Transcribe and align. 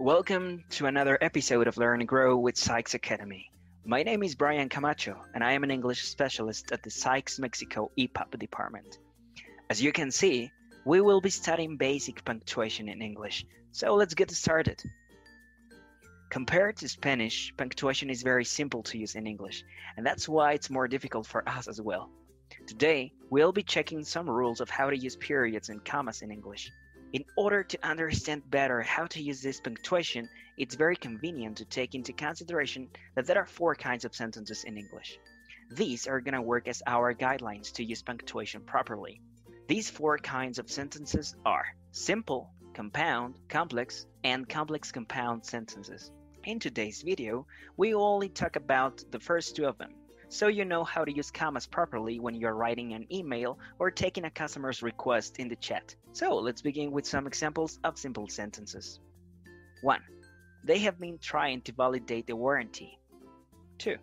Welcome 0.00 0.64
to 0.70 0.86
another 0.86 1.18
episode 1.20 1.68
of 1.68 1.76
Learn 1.76 2.00
and 2.00 2.08
Grow 2.08 2.38
with 2.38 2.56
Sykes 2.56 2.94
Academy. 2.94 3.52
My 3.84 4.02
name 4.02 4.22
is 4.22 4.34
Brian 4.34 4.70
Camacho, 4.70 5.14
and 5.34 5.44
I 5.44 5.52
am 5.52 5.62
an 5.62 5.70
English 5.70 6.04
specialist 6.04 6.72
at 6.72 6.82
the 6.82 6.90
Sykes 6.90 7.38
Mexico 7.38 7.90
EPUB 7.98 8.38
department. 8.38 8.96
As 9.68 9.82
you 9.82 9.92
can 9.92 10.10
see, 10.10 10.50
we 10.86 11.02
will 11.02 11.20
be 11.20 11.28
studying 11.28 11.76
basic 11.76 12.24
punctuation 12.24 12.88
in 12.88 13.02
English, 13.02 13.44
so 13.72 13.94
let's 13.94 14.14
get 14.14 14.30
started. 14.30 14.82
Compared 16.30 16.78
to 16.78 16.88
Spanish, 16.88 17.52
punctuation 17.58 18.08
is 18.08 18.22
very 18.22 18.46
simple 18.46 18.82
to 18.84 18.96
use 18.96 19.16
in 19.16 19.26
English, 19.26 19.64
and 19.98 20.06
that's 20.06 20.26
why 20.26 20.54
it's 20.54 20.70
more 20.70 20.88
difficult 20.88 21.26
for 21.26 21.46
us 21.46 21.68
as 21.68 21.78
well. 21.78 22.08
Today, 22.66 23.12
we'll 23.28 23.52
be 23.52 23.62
checking 23.62 24.02
some 24.04 24.30
rules 24.30 24.62
of 24.62 24.70
how 24.70 24.88
to 24.88 24.96
use 24.96 25.16
periods 25.16 25.68
and 25.68 25.84
commas 25.84 26.22
in 26.22 26.30
English. 26.30 26.70
In 27.12 27.24
order 27.36 27.64
to 27.64 27.88
understand 27.88 28.48
better 28.52 28.82
how 28.82 29.06
to 29.06 29.20
use 29.20 29.42
this 29.42 29.60
punctuation, 29.60 30.28
it's 30.56 30.76
very 30.76 30.94
convenient 30.94 31.56
to 31.56 31.64
take 31.64 31.96
into 31.96 32.12
consideration 32.12 32.88
that 33.16 33.26
there 33.26 33.38
are 33.38 33.46
four 33.46 33.74
kinds 33.74 34.04
of 34.04 34.14
sentences 34.14 34.62
in 34.62 34.78
English. 34.78 35.18
These 35.72 36.06
are 36.06 36.20
going 36.20 36.34
to 36.34 36.42
work 36.42 36.68
as 36.68 36.84
our 36.86 37.12
guidelines 37.12 37.72
to 37.72 37.84
use 37.84 38.00
punctuation 38.00 38.62
properly. 38.62 39.20
These 39.66 39.90
four 39.90 40.18
kinds 40.18 40.60
of 40.60 40.70
sentences 40.70 41.34
are 41.44 41.66
simple, 41.90 42.52
compound, 42.74 43.40
complex, 43.48 44.06
and 44.22 44.48
complex 44.48 44.92
compound 44.92 45.44
sentences. 45.44 46.12
In 46.44 46.60
today's 46.60 47.02
video, 47.02 47.44
we 47.76 47.92
only 47.92 48.28
talk 48.28 48.54
about 48.54 49.02
the 49.10 49.20
first 49.20 49.56
two 49.56 49.66
of 49.66 49.78
them, 49.78 49.94
so 50.30 50.46
you 50.46 50.64
know 50.64 50.84
how 50.84 51.04
to 51.04 51.12
use 51.12 51.32
commas 51.32 51.66
properly 51.66 52.20
when 52.20 52.36
you're 52.36 52.54
writing 52.54 52.92
an 52.92 53.04
email 53.12 53.58
or 53.80 53.90
taking 53.90 54.24
a 54.24 54.30
customer's 54.30 54.80
request 54.80 55.40
in 55.40 55.48
the 55.48 55.56
chat. 55.56 55.96
So 56.12 56.36
let's 56.36 56.62
begin 56.62 56.92
with 56.92 57.04
some 57.04 57.26
examples 57.26 57.80
of 57.82 57.98
simple 57.98 58.28
sentences. 58.28 59.00
1. 59.82 60.00
They 60.62 60.78
have 60.78 61.00
been 61.00 61.18
trying 61.18 61.62
to 61.62 61.72
validate 61.72 62.28
the 62.28 62.36
warranty. 62.36 62.96
2. 63.78 63.96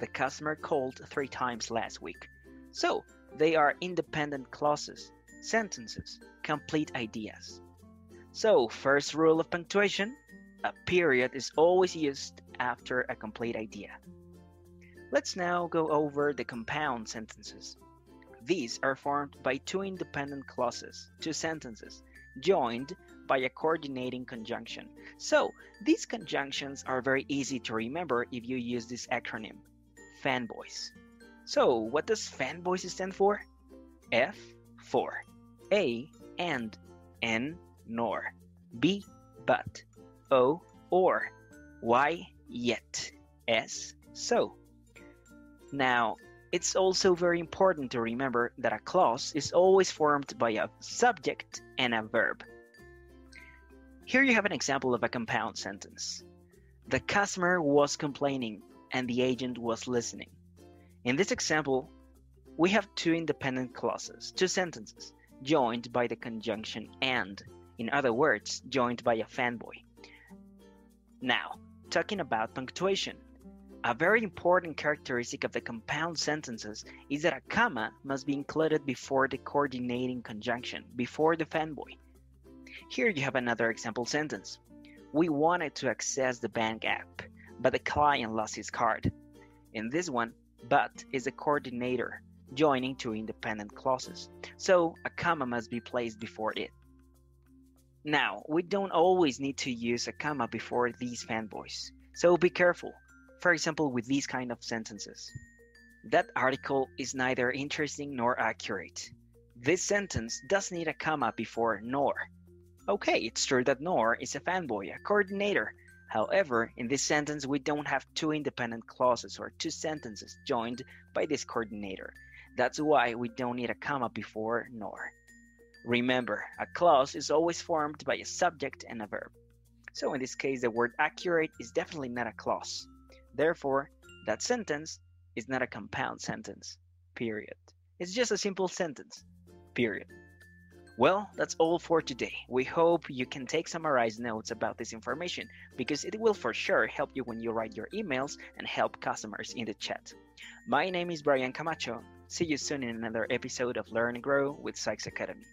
The 0.00 0.06
customer 0.06 0.54
called 0.54 1.00
three 1.08 1.28
times 1.28 1.70
last 1.70 2.02
week. 2.02 2.28
So 2.72 3.02
they 3.38 3.56
are 3.56 3.74
independent 3.80 4.50
clauses, 4.50 5.10
sentences, 5.40 6.20
complete 6.42 6.92
ideas. 6.94 7.62
So, 8.32 8.68
first 8.68 9.14
rule 9.14 9.40
of 9.40 9.50
punctuation 9.50 10.14
a 10.62 10.72
period 10.84 11.30
is 11.34 11.50
always 11.56 11.96
used 11.96 12.42
after 12.58 13.06
a 13.08 13.16
complete 13.16 13.56
idea. 13.56 13.96
Let's 15.12 15.34
now 15.34 15.66
go 15.66 15.88
over 15.88 16.32
the 16.32 16.44
compound 16.44 17.08
sentences. 17.08 17.76
These 18.42 18.78
are 18.82 18.94
formed 18.94 19.36
by 19.42 19.56
two 19.58 19.82
independent 19.82 20.46
clauses, 20.46 21.10
two 21.20 21.32
sentences, 21.32 22.02
joined 22.38 22.96
by 23.26 23.38
a 23.38 23.48
coordinating 23.48 24.24
conjunction. 24.24 24.88
So, 25.18 25.50
these 25.84 26.06
conjunctions 26.06 26.84
are 26.86 27.02
very 27.02 27.26
easy 27.28 27.58
to 27.60 27.74
remember 27.74 28.26
if 28.30 28.48
you 28.48 28.56
use 28.56 28.86
this 28.86 29.08
acronym, 29.08 29.58
fanboys. 30.22 30.90
So, 31.44 31.78
what 31.78 32.06
does 32.06 32.28
fanboys 32.28 32.88
stand 32.88 33.14
for? 33.14 33.40
F 34.12 34.38
for 34.78 35.24
A 35.72 36.08
and 36.38 36.76
N 37.20 37.58
nor 37.86 38.32
B 38.78 39.04
but 39.44 39.82
O 40.30 40.62
or 40.90 41.30
Y 41.82 42.28
yet 42.48 43.10
S 43.48 43.94
so 44.12 44.56
now, 45.72 46.16
it's 46.52 46.74
also 46.74 47.14
very 47.14 47.38
important 47.38 47.92
to 47.92 48.00
remember 48.00 48.52
that 48.58 48.72
a 48.72 48.78
clause 48.78 49.32
is 49.34 49.52
always 49.52 49.90
formed 49.90 50.36
by 50.36 50.50
a 50.50 50.68
subject 50.80 51.62
and 51.78 51.94
a 51.94 52.02
verb. 52.02 52.42
Here 54.04 54.22
you 54.22 54.34
have 54.34 54.46
an 54.46 54.52
example 54.52 54.94
of 54.94 55.04
a 55.04 55.08
compound 55.08 55.56
sentence. 55.56 56.24
The 56.88 56.98
customer 56.98 57.62
was 57.62 57.96
complaining 57.96 58.62
and 58.92 59.06
the 59.06 59.22
agent 59.22 59.58
was 59.58 59.86
listening. 59.86 60.30
In 61.04 61.14
this 61.14 61.30
example, 61.30 61.88
we 62.56 62.70
have 62.70 62.92
two 62.96 63.14
independent 63.14 63.72
clauses, 63.74 64.32
two 64.32 64.48
sentences, 64.48 65.12
joined 65.42 65.92
by 65.92 66.08
the 66.08 66.16
conjunction 66.16 66.90
and, 67.00 67.40
in 67.78 67.90
other 67.90 68.12
words, 68.12 68.60
joined 68.68 69.04
by 69.04 69.14
a 69.14 69.24
fanboy. 69.24 69.84
Now, 71.20 71.60
talking 71.90 72.20
about 72.20 72.54
punctuation. 72.54 73.16
A 73.82 73.94
very 73.94 74.22
important 74.22 74.76
characteristic 74.76 75.42
of 75.42 75.52
the 75.52 75.60
compound 75.62 76.18
sentences 76.18 76.84
is 77.08 77.22
that 77.22 77.32
a 77.32 77.40
comma 77.48 77.92
must 78.04 78.26
be 78.26 78.34
included 78.34 78.84
before 78.84 79.26
the 79.26 79.38
coordinating 79.38 80.22
conjunction, 80.22 80.84
before 80.96 81.34
the 81.34 81.46
fanboy. 81.46 81.96
Here 82.90 83.08
you 83.08 83.22
have 83.22 83.36
another 83.36 83.70
example 83.70 84.04
sentence. 84.04 84.58
We 85.12 85.30
wanted 85.30 85.74
to 85.76 85.88
access 85.88 86.38
the 86.38 86.50
bank 86.50 86.84
app, 86.84 87.22
but 87.58 87.72
the 87.72 87.78
client 87.78 88.34
lost 88.34 88.54
his 88.54 88.70
card. 88.70 89.10
In 89.72 89.88
this 89.88 90.10
one, 90.10 90.34
but 90.68 91.02
is 91.10 91.26
a 91.26 91.32
coordinator, 91.32 92.20
joining 92.52 92.96
two 92.96 93.14
independent 93.14 93.74
clauses, 93.74 94.28
so 94.58 94.94
a 95.06 95.10
comma 95.10 95.46
must 95.46 95.70
be 95.70 95.80
placed 95.80 96.20
before 96.20 96.52
it. 96.54 96.70
Now, 98.04 98.42
we 98.46 98.60
don't 98.62 98.92
always 98.92 99.40
need 99.40 99.56
to 99.58 99.72
use 99.72 100.06
a 100.06 100.12
comma 100.12 100.48
before 100.48 100.92
these 100.92 101.24
fanboys, 101.24 101.92
so 102.12 102.36
be 102.36 102.50
careful 102.50 102.92
for 103.40 103.52
example, 103.52 103.90
with 103.90 104.06
these 104.06 104.26
kind 104.26 104.52
of 104.52 104.62
sentences. 104.62 105.30
That 106.04 106.30
article 106.36 106.88
is 106.98 107.14
neither 107.14 107.50
interesting 107.50 108.16
nor 108.16 108.38
accurate. 108.38 109.10
This 109.56 109.82
sentence 109.82 110.40
does 110.48 110.72
need 110.72 110.88
a 110.88 110.94
comma 110.94 111.32
before 111.36 111.80
nor. 111.82 112.14
Okay, 112.88 113.18
it's 113.18 113.44
true 113.44 113.64
that 113.64 113.80
nor 113.80 114.14
is 114.16 114.34
a 114.34 114.40
fanboy, 114.40 114.94
a 114.94 114.98
coordinator. 114.98 115.74
However, 116.08 116.72
in 116.76 116.88
this 116.88 117.02
sentence, 117.02 117.46
we 117.46 117.58
don't 117.58 117.86
have 117.86 118.06
two 118.14 118.32
independent 118.32 118.86
clauses 118.86 119.38
or 119.38 119.52
two 119.58 119.70
sentences 119.70 120.36
joined 120.46 120.82
by 121.14 121.26
this 121.26 121.44
coordinator. 121.44 122.12
That's 122.56 122.80
why 122.80 123.14
we 123.14 123.28
don't 123.28 123.56
need 123.56 123.70
a 123.70 123.74
comma 123.74 124.08
before 124.08 124.68
nor. 124.72 125.12
Remember, 125.84 126.44
a 126.58 126.66
clause 126.66 127.14
is 127.14 127.30
always 127.30 127.62
formed 127.62 128.04
by 128.04 128.16
a 128.16 128.24
subject 128.24 128.84
and 128.88 129.00
a 129.02 129.06
verb. 129.06 129.30
So 129.92 130.14
in 130.14 130.20
this 130.20 130.34
case, 130.34 130.62
the 130.62 130.70
word 130.70 130.92
accurate 130.98 131.50
is 131.60 131.70
definitely 131.70 132.10
not 132.10 132.26
a 132.26 132.32
clause. 132.32 132.86
Therefore, 133.40 133.90
that 134.26 134.42
sentence 134.42 135.00
is 135.34 135.48
not 135.48 135.62
a 135.62 135.66
compound 135.66 136.20
sentence. 136.20 136.76
Period. 137.14 137.56
It's 137.98 138.12
just 138.12 138.32
a 138.32 138.36
simple 138.36 138.68
sentence. 138.68 139.24
Period. 139.72 140.08
Well, 140.98 141.26
that's 141.36 141.56
all 141.58 141.78
for 141.78 142.02
today. 142.02 142.34
We 142.50 142.64
hope 142.64 143.08
you 143.08 143.24
can 143.24 143.46
take 143.46 143.66
summarized 143.66 144.20
notes 144.20 144.50
about 144.50 144.76
this 144.76 144.92
information 144.92 145.48
because 145.78 146.04
it 146.04 146.20
will 146.20 146.34
for 146.34 146.52
sure 146.52 146.86
help 146.86 147.12
you 147.14 147.24
when 147.24 147.40
you 147.40 147.52
write 147.52 147.74
your 147.74 147.88
emails 147.94 148.36
and 148.58 148.66
help 148.66 149.00
customers 149.00 149.54
in 149.56 149.64
the 149.64 149.72
chat. 149.72 150.12
My 150.68 150.90
name 150.90 151.10
is 151.10 151.22
Brian 151.22 151.54
Camacho. 151.54 152.02
See 152.28 152.44
you 152.44 152.58
soon 152.58 152.82
in 152.82 152.94
another 152.94 153.26
episode 153.30 153.78
of 153.78 153.90
Learn 153.90 154.16
and 154.16 154.22
Grow 154.22 154.52
with 154.52 154.76
Sykes 154.76 155.06
Academy. 155.06 155.46